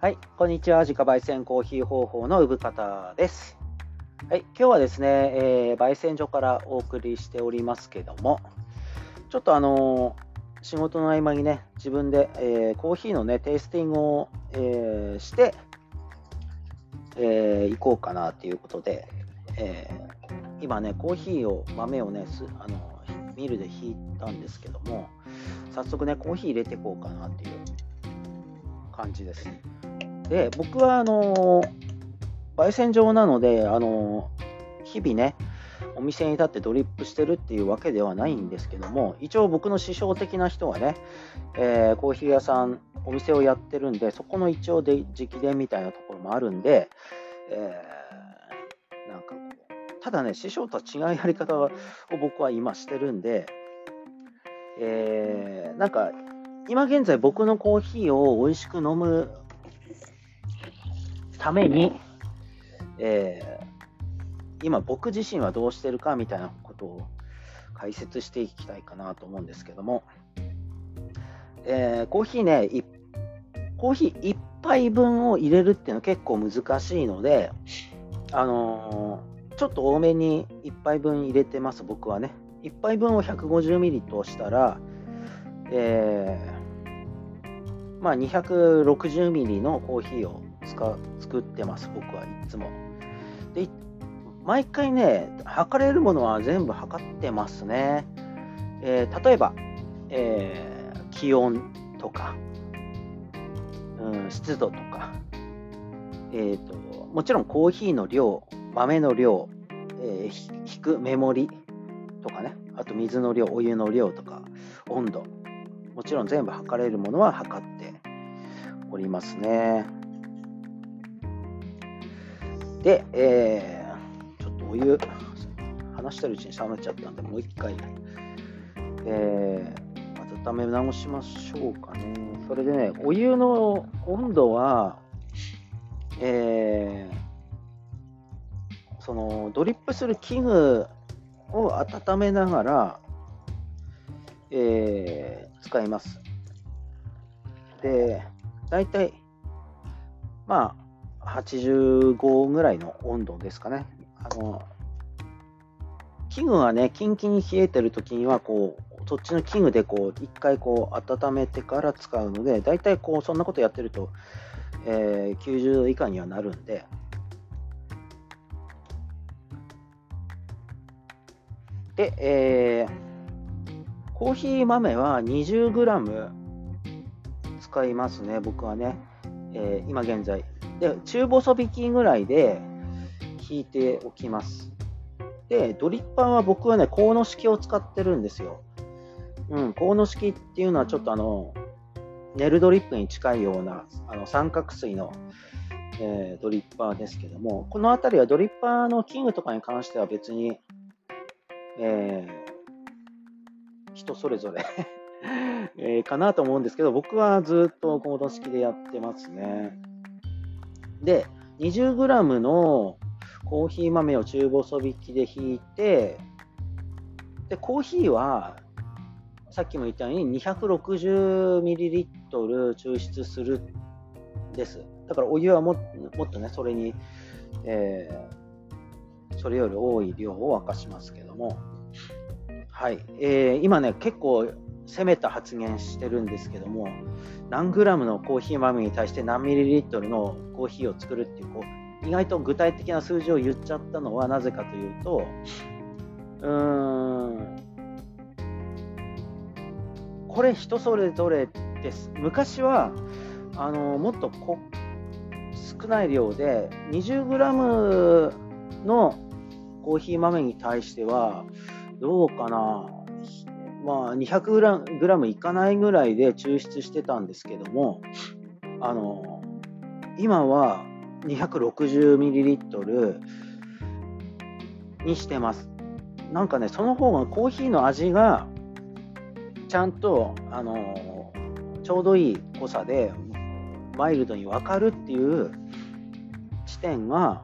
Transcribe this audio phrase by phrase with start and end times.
[0.00, 0.82] はい、こんにちは。
[0.82, 3.58] 自家焙煎コーヒー方法の産方です。
[4.30, 8.38] はい、今日はですね、えー焙煎所からお送りしておりますけども、
[9.28, 15.52] ちょっとあのー仕事の合間にね、自分で、えーコーヒーのね、テイスティングを、えして、
[17.16, 19.08] えー行こうかなということで、
[19.56, 19.90] え
[20.60, 23.00] 今ね、コーヒーを、豆をね、すあの
[23.34, 25.08] ミルでひいたんですけども、
[25.74, 27.50] 早速ね、コーヒー入れていこうかなっていう
[28.92, 29.50] 感じです。
[30.28, 31.62] で、僕はあの
[32.56, 34.30] 焙煎場なので、あの
[34.84, 35.34] 日々ね、
[35.96, 40.96] お店に立ってドリップしてるっていうわけではないんですけども、一応僕の師匠的な人はね、
[41.56, 46.88] えーコーヒー屋さん、お店をやってるんで、そこの一応で直伝みたいなところもあるんで、
[47.50, 51.70] えーなんかこう、ただね、師匠とは違うやり方を
[52.20, 53.46] 僕は今してるんで、
[54.80, 56.10] えーなんか
[56.68, 59.30] 今現在僕のコーヒーを美味しく飲む
[61.38, 61.98] ために、
[62.98, 63.68] えー
[64.64, 67.06] 今僕自身はどうしてるかみたいなことを
[67.74, 70.02] 解説していきたいかなと思うんですけども、
[71.64, 72.68] えーコーヒーね
[73.76, 77.52] コーヒー1杯分を入れるっていうのは結構難しいので、
[78.32, 82.30] あのーちょっと多めに1杯分入れてます僕はね。
[82.62, 84.78] 1杯分を150ミリとしたら、
[85.72, 92.70] えーまあ、260ミリのコーヒーを作ってます、僕はいつも。
[93.54, 93.68] で、
[94.44, 98.06] 毎回ね、測れるものは全部測ってますね。
[98.82, 99.52] えー例えば、
[100.08, 100.78] えー
[101.10, 102.36] 気温とか、
[104.00, 105.10] うん、湿度とか、
[106.32, 106.74] えーと、
[107.12, 109.48] もちろんコーヒーの量、豆の量、
[110.00, 111.48] えー引くメモリ
[112.22, 114.42] とかね、あと水の量、お湯の量とか、
[114.88, 115.24] 温度、
[115.94, 117.94] もちろん全部測れるものは測って
[118.90, 119.97] おりますね。
[122.82, 123.88] で、えー
[124.42, 124.98] ちょっとお湯、
[125.96, 127.74] 話してるうちに冷めちゃったんで、もう一回、
[129.06, 129.88] えー
[130.46, 132.14] 温め直しましょうかね。
[132.46, 134.98] それでね、お湯の温度は、
[136.20, 137.18] えー
[139.00, 140.86] そのドリップする器具
[141.50, 143.00] を温めながら、
[144.50, 146.20] えー使います。
[147.82, 148.22] で、
[148.70, 149.12] 大体、
[150.46, 150.87] まあ、
[151.28, 153.86] 85ぐらいの温度ですかね。
[154.18, 154.62] あの
[156.28, 164.10] 器具がね、キンキンに冷えてる時には、こう、そっちの器具でこう、一回こう、温めてから使うので、大体こう、そんなことやってると、
[164.86, 166.84] えー90度以下にはなるんで、
[171.96, 173.08] で、えー
[174.14, 176.30] コーヒー豆は 20g
[177.60, 178.96] 使いますね、僕はね。
[179.54, 180.44] えー今現在。
[180.80, 182.60] で、中細引きぐらいで
[183.48, 184.72] 引いておきます。
[185.48, 188.62] で、ドリッパーは僕はね、コーノ式を使ってるんですよ。
[189.50, 191.54] うん、コーノ式っていうのはちょっとあの、
[192.36, 195.12] ネルドリップに近いようなあの三角錐の、
[196.00, 200.58] えードリッパーですけども、この辺りはドリッパーの器具とかに関しては別に、
[201.80, 202.48] えー
[203.94, 204.64] 人それぞれ
[205.76, 209.76] えーかなと思うんですけど、僕はずっとコード式でやってますね。
[211.02, 211.26] で、
[211.60, 212.98] 20g の
[213.44, 216.18] コーヒー豆を中細引きで引いて、
[217.48, 218.56] で、コーヒーは、
[219.50, 222.06] さっきも言ったように 260ml
[222.74, 223.60] 抽出する
[224.54, 224.84] です。
[225.08, 225.74] だからお湯はも
[226.16, 226.94] もっとね、それに、
[227.64, 228.38] えー
[229.38, 231.56] それより多い量を沸かしますけども、
[232.70, 234.52] はい、えー今ね、結構
[234.88, 236.88] 攻めた発言してるんですけども、
[237.50, 241.60] 何グラムのコーヒー豆に対して何ミリリットルのコーヒーを作るっていう、こ
[242.02, 245.22] う意外と具体的な数字を言っちゃったのはなぜかというと、
[246.40, 247.56] うーん、
[250.28, 251.48] これ人それぞれ
[251.82, 252.10] です。
[252.16, 252.90] 昔は
[253.56, 254.58] あのもっとこ
[255.80, 258.32] 少ない量で 20g
[258.86, 259.18] の
[259.84, 261.44] コーヒー豆に対しては
[262.00, 262.86] どうかな、
[263.88, 268.02] まあ、200グラムいかないぐらいで抽出してたんですけども、
[268.82, 269.42] あの
[270.18, 270.84] 今は
[271.22, 273.18] 260ミリリットル
[275.06, 275.70] にしてます。
[276.34, 278.46] なんかね、その方がコーヒーの味が
[279.68, 281.32] ちゃんとあの
[281.82, 283.10] ちょうどいい濃さで
[283.96, 285.50] マイルドに分かるっていう
[286.66, 287.42] 地点が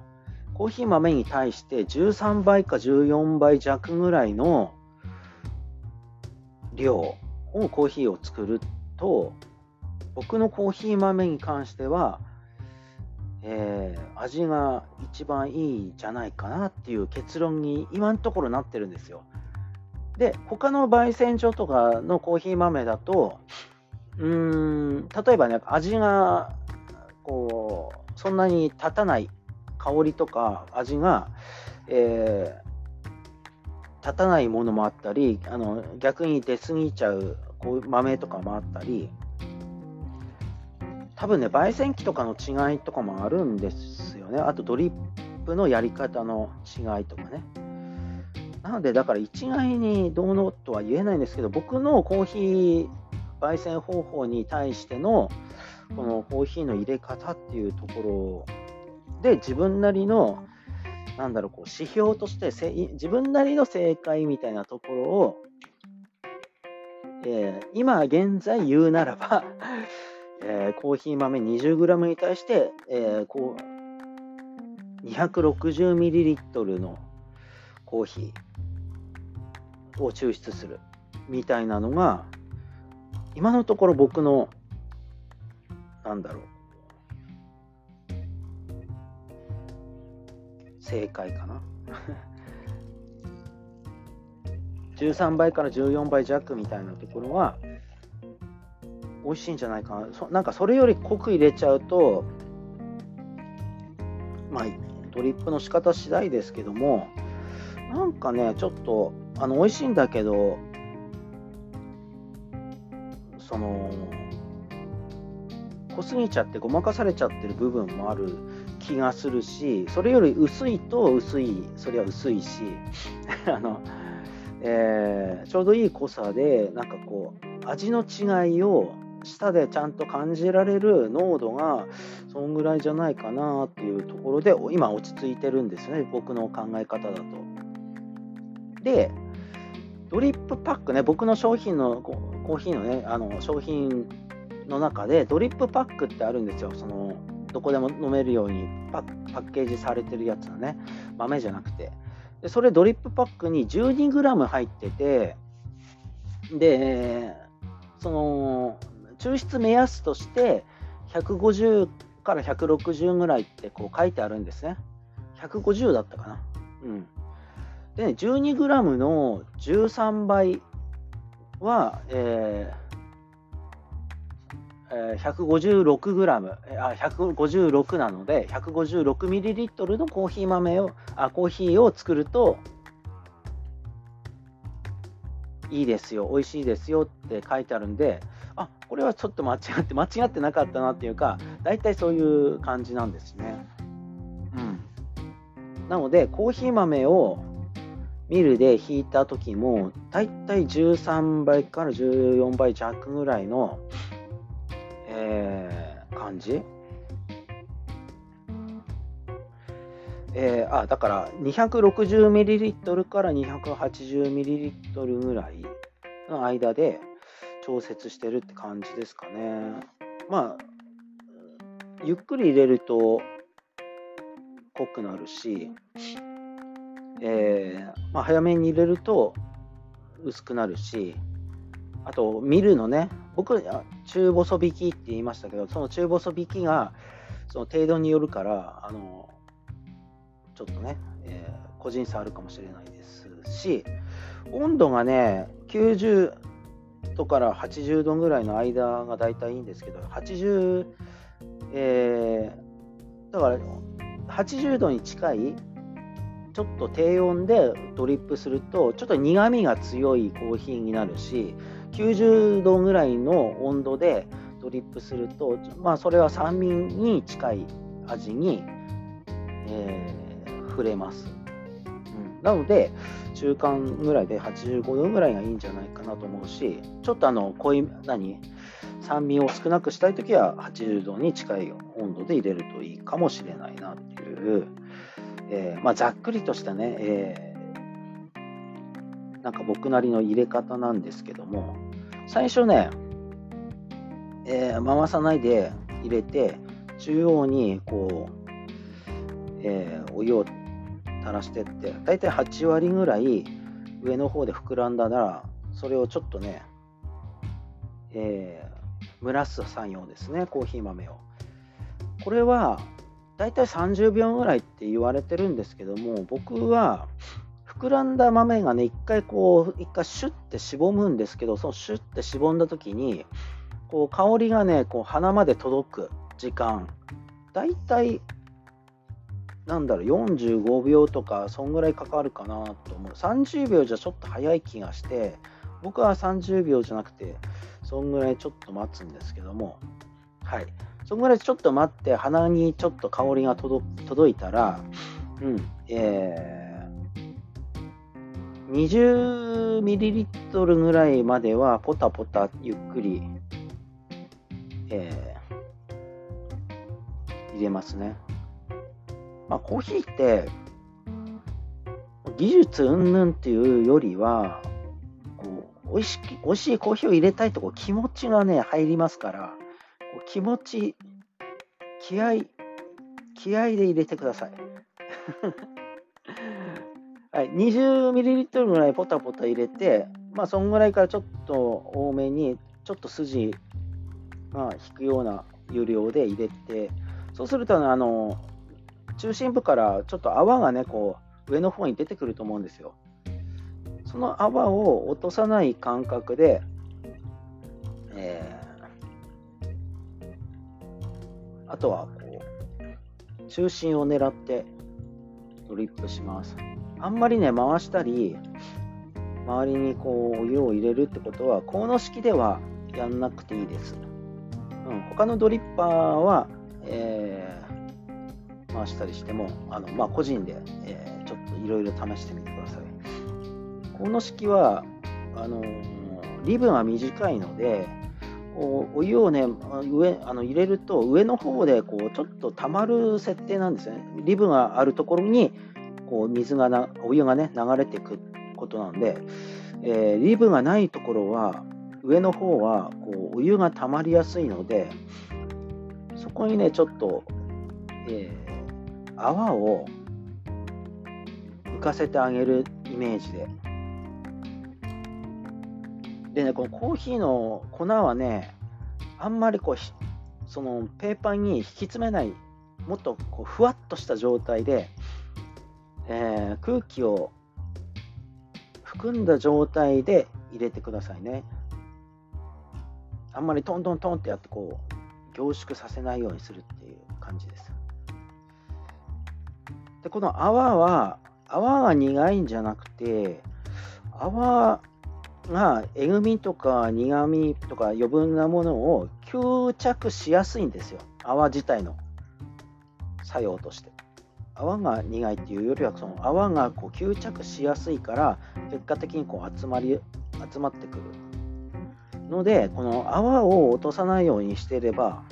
[0.53, 4.74] コーヒー豆に対して13倍か14倍弱ぐらいの
[6.75, 7.17] 量を
[7.71, 8.61] コーヒーを作る
[8.97, 9.33] と
[10.15, 12.21] 僕のコーヒー豆に関しては
[13.47, 19.23] えー、味が一番いいじゃないかなっていう結論に今のところなってるんですよ。
[20.17, 23.39] で、他の焙煎所とかのコーヒー豆だと、
[24.17, 26.55] うん、例えばね、味が、
[27.23, 29.29] こう、そんなに立たない
[29.77, 31.29] 香りとか味が、
[31.89, 32.63] え、
[34.05, 39.09] 立たないものもあったり、あの逆に出過ぎちゃうこう豆とかもあったり、
[41.17, 44.41] 多分ね、焙煎機とかの違いとかもあるんですよね。
[44.41, 44.93] あとドリッ
[45.47, 47.43] プのやり方の違いとかね。
[48.63, 52.89] なので、だから一概にどうのとは言えないんですけど、僕のコーヒー
[53.41, 55.31] 焙煎方法に対しての
[55.97, 58.45] このコーヒーの入れ方っていうとこ
[59.23, 60.45] ろで自分なりの
[61.19, 62.51] なんだろうこう指標として
[62.93, 65.43] 自分なりの正解みたいなところを、
[67.25, 69.45] えー、今現在言うならば
[70.47, 76.99] えー、コーヒー豆 20g に対して、えー、こう 260ml の
[77.87, 80.81] コーヒーを抽出する
[81.29, 82.27] みたいなのが
[83.35, 84.51] 今のところ僕の
[86.05, 86.54] なんだろう
[90.95, 91.61] 正解かな。
[94.97, 97.57] 13倍から14倍弱みたいなところは
[99.25, 100.07] 美味しいんじゃないかな。
[100.13, 102.23] そなんかそれより濃く入れちゃうと
[104.53, 104.67] まあ
[105.11, 107.09] ドリップの仕方次第ですけども
[107.93, 110.59] なんかねちょっとあの美味しいんだけど
[113.41, 113.91] その
[115.97, 118.54] 濃すぎちゃってごまかされちゃってる部分もある
[118.87, 122.63] 気がするしそれより薄いと薄いそれは薄いし
[123.47, 123.81] あの、
[124.61, 127.35] えー、ちょうどいい濃さでなんかこ
[127.65, 128.93] う味の違いを
[129.23, 131.87] 舌でちゃんと感じられる濃度が
[132.31, 137.23] そんぐらいじゃないかなっていうところで今落ち着いてるんですね僕の考え方だと。
[138.83, 139.11] で
[140.11, 144.07] ドリップパックね僕の商品のコーヒーのねあの商品
[144.69, 147.04] の中でドリップパックってあるんですよその
[147.55, 150.77] どこでも飲めるようにパッケージされてるやつのね
[151.17, 151.93] 豆じゃなくて
[152.43, 155.37] でそれドリップパックに 12g 入ってて
[156.53, 157.33] で
[158.01, 158.79] その
[159.19, 160.65] 抽出目安として
[161.11, 161.89] 150
[162.25, 164.77] から160ぐらいってこう書いてあるんですね。
[165.41, 166.43] 150だったかな。
[166.83, 167.07] うん。
[167.95, 170.61] で、ね、12g の13倍
[171.61, 172.84] は、えー、
[175.19, 182.59] 156g、あ、156なので、156ml のコーヒー豆を、あ、コーヒーを作ると、
[185.71, 188.21] いいですよ、美味しいですよって書いてあるんで、
[188.57, 193.67] あこれはちょっと間違って 間違ってなかったなっていうか大体そういう感じなんですね。
[194.55, 197.39] うん、なのでコーヒー豆を
[198.29, 203.79] ミルで引いた時も大体13倍から14倍弱ぐらいの、
[205.35, 206.63] えー、感じ？
[210.37, 215.65] えー、あだから 260ml から 280ml ぐらい
[216.29, 216.99] の間で
[217.65, 219.81] 調節してるって感じですかね。
[220.29, 220.65] まあ、
[222.05, 223.21] ゆっくり入れると
[224.75, 225.71] 濃くなるし、
[227.23, 229.35] えー、まあ、早めに入れると
[230.25, 231.15] 薄くなるし、
[232.05, 233.63] あと、見るのね、僕、
[234.05, 236.93] 中細引きって言いましたけど、その中細引きが、
[237.49, 239.29] その程度によるから、あの、
[240.55, 243.85] ちょっとね、えー、個人差あるかもしれないですし、
[244.53, 246.33] 温度がね、90、
[247.15, 250.87] 度から80度ぐらいの間が大体いいんですけど、80、
[251.73, 253.59] えー、だから
[254.29, 255.55] 80度に近い、
[256.53, 261.55] ちょっと低温でドリップすると、ちょっと苦みが強いコーヒーになるし、
[261.95, 264.27] 90度ぐらいの温度で
[264.61, 267.67] ドリップすると、まあ、それは酸味に近い
[268.07, 268.63] 味に、
[269.69, 271.33] えー、触れます。
[271.87, 272.91] うん、なので、
[273.35, 278.41] 中間ぐらいで85度ぐらいがいいんじゃないかなと思うし、ちょっとあの濃い、何、
[279.01, 284.67] 酸味を少なくしたいときは80度に近い温度で入れるといいかもしれないなっていう、
[285.51, 291.77] えー、まあ、ざっくりとしたね、えー、なんか僕なりの入れ方なんですけども、
[292.27, 292.91] 最初ね、
[294.47, 296.59] えー、回さないで入れて、
[296.99, 303.45] 中央にこう、えお湯を垂らしてって、大体8割ぐらい
[304.03, 306.63] 上の方で膨らんだら、それをちょっとね、
[308.13, 311.17] えー、蒸らす作業ですね、コーヒー豆を。
[312.25, 312.79] これは、
[313.37, 317.09] 大体30秒ぐらいって言われてるんですけども、僕は
[317.79, 323.27] 膨らんだ豆がね、一回こう、一回シュッてしぼむんですけど、そのシュッてしぼんだ時に、
[323.89, 326.89] こう香りがね、こう鼻まで届く時間、
[327.53, 328.21] 大体、
[329.67, 333.13] なんだろう、45秒とか、そんぐらいかかるかなと思う。
[333.13, 335.37] 30秒じゃちょっと早い気がして、
[335.83, 337.37] 僕は30秒じゃなくて、
[337.83, 339.79] そんぐらいちょっと待つんですけども、
[340.45, 340.67] はい。
[341.05, 343.85] そんぐらいちょっと待って、鼻にちょっと香りが届
[344.29, 344.81] いたら、
[345.41, 346.64] うん、えー、
[348.71, 353.23] 20ml ぐらいまではポタポタゆっくり、
[354.91, 358.17] えー、入れますね。
[359.49, 360.49] まあ、コーヒーって
[362.39, 364.63] 技術云々っていうよりは
[365.37, 369.55] こう美味し美味しいコーヒーを入れたいとこ気持ちがね入りますから
[370.15, 370.97] こう気持ち、
[372.01, 372.45] 気合、
[373.35, 374.53] 気合で入れてください。
[377.35, 383.53] はい、20ml ぐらいポタポタ入れて、まあ、そんぐらいからちょっと多めに、ちょっと筋、
[384.53, 386.93] まあ、引くような湯量で入れて、
[387.33, 388.39] そうすると、あの、
[389.19, 391.17] 中心部からちょっと泡がね、こ
[391.49, 392.95] う、上の方に出てくると思うんですよ。
[394.05, 396.63] その泡を落とさない感覚で、
[398.15, 398.61] え
[401.67, 402.41] あとはこ
[403.41, 404.65] う中心を狙って
[405.69, 406.57] ドリップします。
[407.05, 408.35] あんまりね、回したり、
[409.47, 412.61] 周りにこうお湯を入れるってことは、この式では
[412.97, 413.95] やんなくていいです。
[414.89, 416.49] うん、他のドリッパーは、
[416.87, 420.57] えー、回したりしても、あのまあ、個人で、
[420.87, 423.99] えー、ちょっといろいろ試してみてください。
[423.99, 424.83] この式は
[425.37, 425.63] あの
[426.47, 427.87] リブが短いので、
[428.57, 429.47] お湯をね
[429.91, 433.99] 上あの入れると上の方でこうちょっと溜まる設定なんですね。
[434.25, 435.53] リブがあるところに
[436.09, 438.19] こう水がなお湯がね流れていく
[438.57, 439.19] ことなんで、
[439.83, 441.65] えー、リブがないところは
[442.03, 444.91] 上の方はこうお湯が溜まりやすいので
[446.17, 447.25] そこにねちょっと、
[448.09, 449.87] えー、泡を
[451.65, 453.49] 浮かせてあげるイメージで。
[456.35, 458.55] でね、このコーヒーの粉はね、
[459.19, 462.33] あんまりこう、そのペーパーに引き詰めない、
[462.89, 464.91] もっとこうふわっとした状態で、
[466.09, 467.33] えー、空気を
[468.83, 471.45] 含んだ状態で入れてくださいね。
[473.33, 477.73] あんまりトントントンってやってこう凝縮させないようにするっていう感じです。
[480.03, 481.19] で、この泡は、
[481.49, 483.43] 泡が苦いんじゃなくて、
[484.13, 484.81] 泡
[485.51, 491.97] がえぐみとか苦みとか余分なものを吸着しやすいんですよ泡自体の
[493.23, 493.91] 作用として
[494.55, 498.39] 泡が苦いっていうよりはその泡がこう吸着しやすいから
[498.71, 499.99] 結果的にこう集まり
[500.53, 501.03] 集まってくる。
[502.31, 505.25] のでこの泡を落とさないようにしていれば、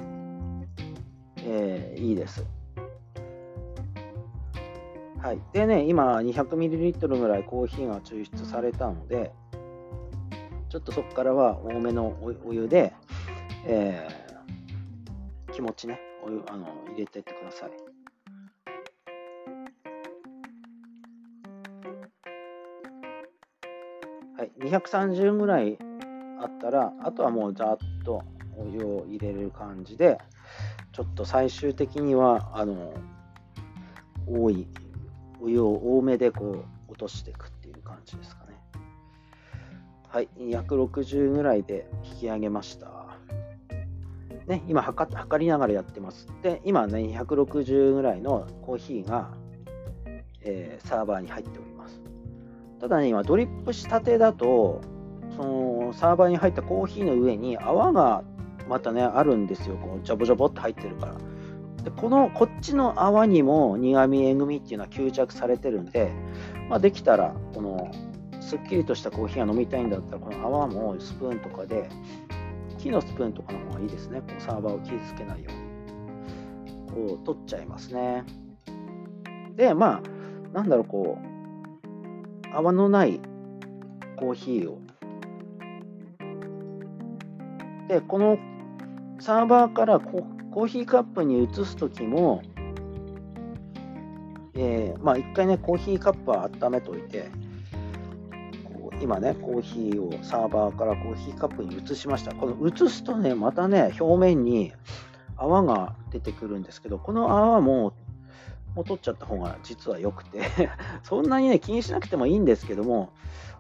[1.39, 2.45] えー、いいです。
[5.23, 9.33] はい、でね、今 200ml ぐらいコーヒーが抽出されたので、
[10.69, 12.93] ちょっとそこからは多めのお湯で、
[13.65, 17.92] えー、気持ちね、お湯あの入れてってください。
[24.63, 25.79] 230ぐらい
[26.41, 28.23] あったら、あとはもうざっと
[28.57, 30.19] お湯を入れる感じで、
[30.93, 32.95] ちょっと最終的には、あの、
[34.27, 34.67] 多い、
[35.41, 38.53] お湯を多めでこう落としていくっていう感じですかね。
[40.09, 43.03] はい、260ぐらいで引き上げました。
[44.47, 46.29] ね、今測、りながらやってます。
[46.43, 49.31] で、今ね、260ぐらいのコーヒーが、
[50.43, 51.72] えー、サーバーに入っております。
[52.83, 54.81] ただね、今、ドリップしたてだと、
[55.37, 58.25] そのサーバーに入ったコーヒーの上に泡が
[58.69, 59.77] またね、あるんですよ。
[59.77, 61.15] こうジャボジャボって入ってるから。
[61.85, 66.11] でこのこっちの泡にも苦味、えぐみっていうのは吸着されてるんで、
[66.69, 67.93] まあ、できたらこの
[68.41, 71.89] すっきりとしたコーヒーが飲みたいんだったら、この泡もスプーンとかで、
[72.79, 74.23] 木のスプーンとかの方がいいですね。
[74.23, 75.51] こうサーバーを傷つけないよ
[76.97, 77.09] うに。
[77.09, 78.25] こう取っちゃいますね。
[79.55, 81.32] で、まあ、なんだろう、こう、
[82.55, 83.21] 泡のない
[84.17, 84.79] コーヒーを。
[87.89, 88.39] で、この
[89.19, 92.43] サーバーからコーヒーカップに移すときも、
[94.55, 97.31] えー、まあ一回ね、コーヒーカップは温めといて、
[99.01, 102.35] 今ね、コーヒーをサーバーからコーヒーカップに移しました。
[102.35, 104.73] この移すとね、またね、表面に
[105.37, 107.95] 泡が出てくるんですけど、この泡も
[108.75, 110.41] もう取っちゃった方が実は良くて
[111.03, 113.11] そんなにね気にしなくてもいいんですけども、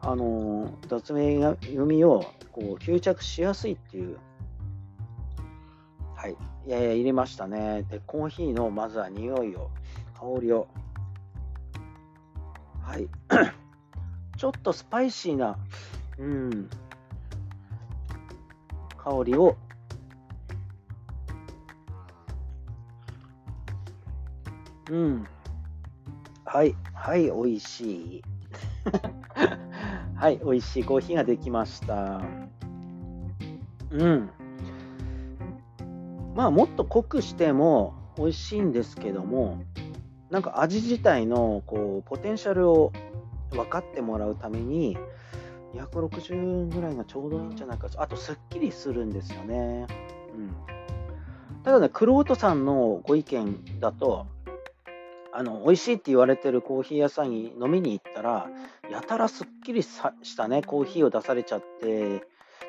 [0.00, 4.18] あのー、脱が組をこう吸着しやすいっていう、
[6.14, 7.82] はい、いやいや入れましたね。
[7.84, 9.70] で、コーヒーのまずは匂いを、
[10.14, 10.68] 香りを、
[12.82, 13.08] はい、
[14.38, 15.58] ちょっとスパイシーな、
[16.18, 16.70] うん、
[18.96, 19.56] 香りを
[24.92, 25.26] うん。
[26.44, 27.84] はい、はい、美味し
[28.16, 28.22] い。
[30.14, 32.20] はい、美味しいコーヒーができました。
[33.90, 34.30] うん。
[36.34, 39.62] まあ、もっと濃くしても美味しいんですけども、
[40.30, 42.92] なんか味自体のこうポテンシャルを
[43.50, 44.98] 分かってもらうために、
[45.74, 49.86] 260ぐらいがちょうどいいんじゃないかあと、すっきりするんですよね。
[50.36, 50.54] うん、
[51.62, 54.26] ただね、くろうとさんのご意見だと、
[55.34, 58.50] あの美味しいって言われてるコーヒー屋さんに飲みに行ったら、
[58.90, 62.22] やたらすっきりしたね、コーヒーを出されちゃって、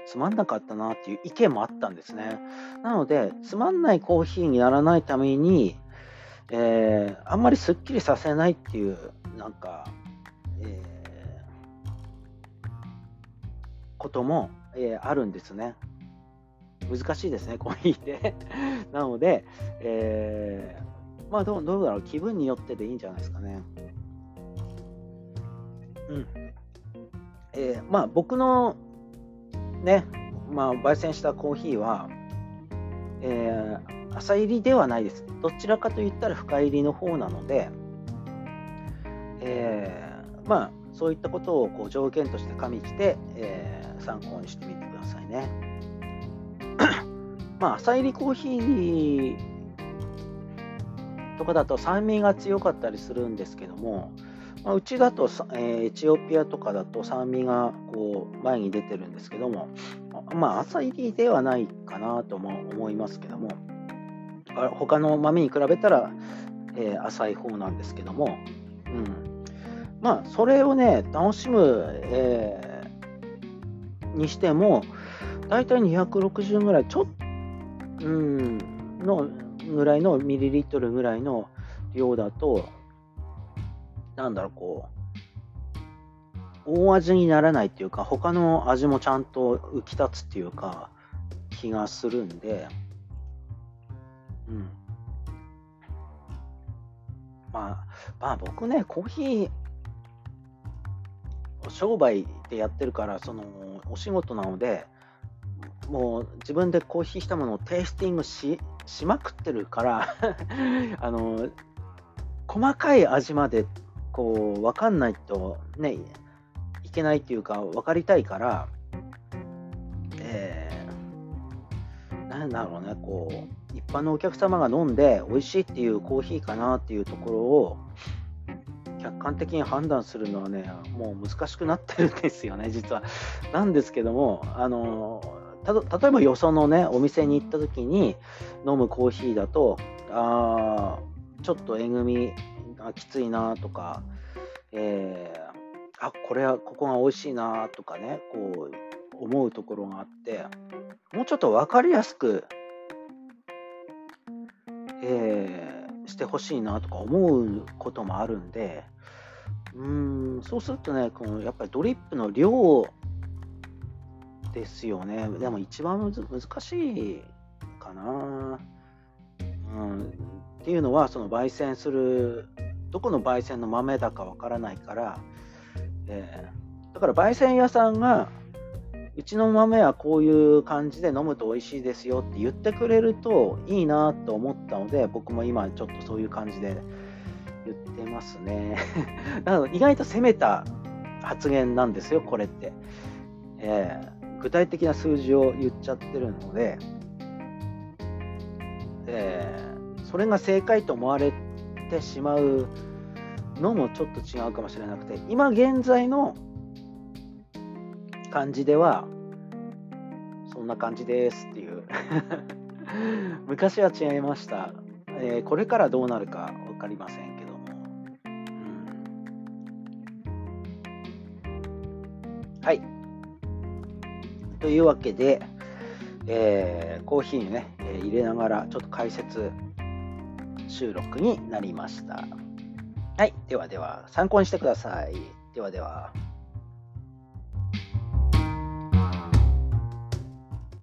[0.06, 2.40] つまんなかったなっていう意見もあったんですね。
[2.82, 5.78] なので、つまんないコーヒーにならないために、
[6.52, 8.98] えー、あんまりすっきりさせないっていう、
[9.38, 9.86] なんか、
[10.62, 12.68] えー、
[13.98, 15.76] ことも、えー、あるんですね。
[16.90, 18.36] 難しいですね、コーヒーで。
[18.94, 19.46] なので、
[19.82, 20.93] えー
[21.34, 23.64] まあどうどうだろう、気分によってでいいんじゃないですかね。
[26.08, 26.28] うん。
[27.54, 28.76] えー、まあ僕の
[29.84, 30.06] ね、
[30.52, 32.08] まあ焙煎したコーヒーは、
[33.24, 35.26] えー、朝入りではないです。
[35.42, 37.70] どちらかといったら深入りの方なので、
[39.40, 45.50] えー、まあそういったことをこう条件として加味して、えー、参考にしてみてくださいね。
[47.60, 49.53] まあ朝入りコーヒー
[51.38, 54.12] とかだと酸味が強かったりするんですけども、
[54.64, 59.68] まあ、うちだと、えー、エチオピアとかだと酸味がこう前に出てるんですけども、
[60.34, 63.50] まあ、朝入りではないかなとも思いますけども、
[64.80, 66.12] 他の豆に比べたら、
[66.76, 68.38] えー、浅い方なんですけども、
[68.86, 69.44] うん、
[70.02, 74.84] まあ、それをね、楽しむ、えー、にしても、
[75.50, 77.06] 大体260ぐらい、ちょっ
[78.00, 78.58] と、うん、
[79.00, 79.28] の
[79.68, 81.50] ぐらいのミリリットルぐらいの
[81.94, 82.70] 量だと、
[84.16, 84.90] なんだろう、こ
[86.66, 90.90] う、大味にならないっていうか、他の味もちゃんと浮き立つっていうか、
[91.50, 92.68] 気がするんで、
[94.48, 94.70] うん。
[97.52, 97.86] まあ、
[98.20, 99.50] まあ僕ね、コーヒー、
[101.70, 103.44] 商売でやってるから、その、
[103.90, 104.86] お仕事なので、
[105.90, 108.58] もう自分でコーヒーしたものをテイスティングし
[109.06, 110.16] まくってるから
[111.00, 111.50] あの
[112.48, 113.66] 細かい味まで
[114.12, 115.98] こう分かんないとね
[116.84, 118.68] いけないっていうか分かりたいから、
[120.20, 127.78] えー、なんだろうねこう一般のお客様が飲んで美味しいっていうコーヒーかなっていうところを
[129.04, 133.04] 客観的に判断するのはねもう難しくなってるんですよね実は。
[133.52, 135.22] なんですけどもあの
[135.64, 138.16] た例えばよそのねお店に行った時に
[138.68, 139.78] 飲むコーヒーだと
[140.12, 141.00] あ
[141.42, 142.32] ちょっとえぐみ
[142.78, 144.04] がきついなとか、
[144.72, 150.46] えー、あこれはここが美味しいなとかねこう思うところがあって
[151.14, 152.46] もうちょっと分かりやすく、
[155.04, 158.84] えー、してほしいなとか思うこともあるんで
[159.74, 162.86] うんそうするとねこのやっぱりドリップの量
[164.54, 165.28] ですよね。
[165.40, 167.22] でも一番難しい
[167.80, 168.60] かな。
[169.76, 170.02] うん、
[170.62, 172.48] っていうのは、その焙煎する、
[172.92, 175.20] どこの焙煎の豆だかわからないから、
[176.08, 178.30] えー、だから焙煎屋さんが、
[179.16, 186.78] うちの豆はこういう感じで飲むと美味しいですよって言ってくれるといいなと思ったので、僕も今ちょっとそういう感じで
[187.66, 188.78] 言ってますね。
[189.74, 190.66] 意外と攻めた
[191.22, 192.74] 発言なんですよ、これって。
[193.60, 196.78] えー具体的な数字を言っちゃってるので、
[199.08, 201.32] えー、それが正解と思われ
[201.90, 202.68] てしまう
[203.56, 206.36] のもちょっと違うかもしれなくて今現在の
[208.32, 209.06] 感じでは
[210.52, 211.84] そんな感じですっていう。
[213.48, 214.74] 昔は違いました、
[215.08, 217.33] えー、これからどうなるか分かりません。
[224.64, 225.42] というわけで、
[226.26, 229.52] えー、コーヒーね、え入れながらちょっと解説
[230.70, 232.26] 収録になりました。
[233.18, 235.16] はい、ではでは参考にしてください。
[235.54, 236.14] ではでは。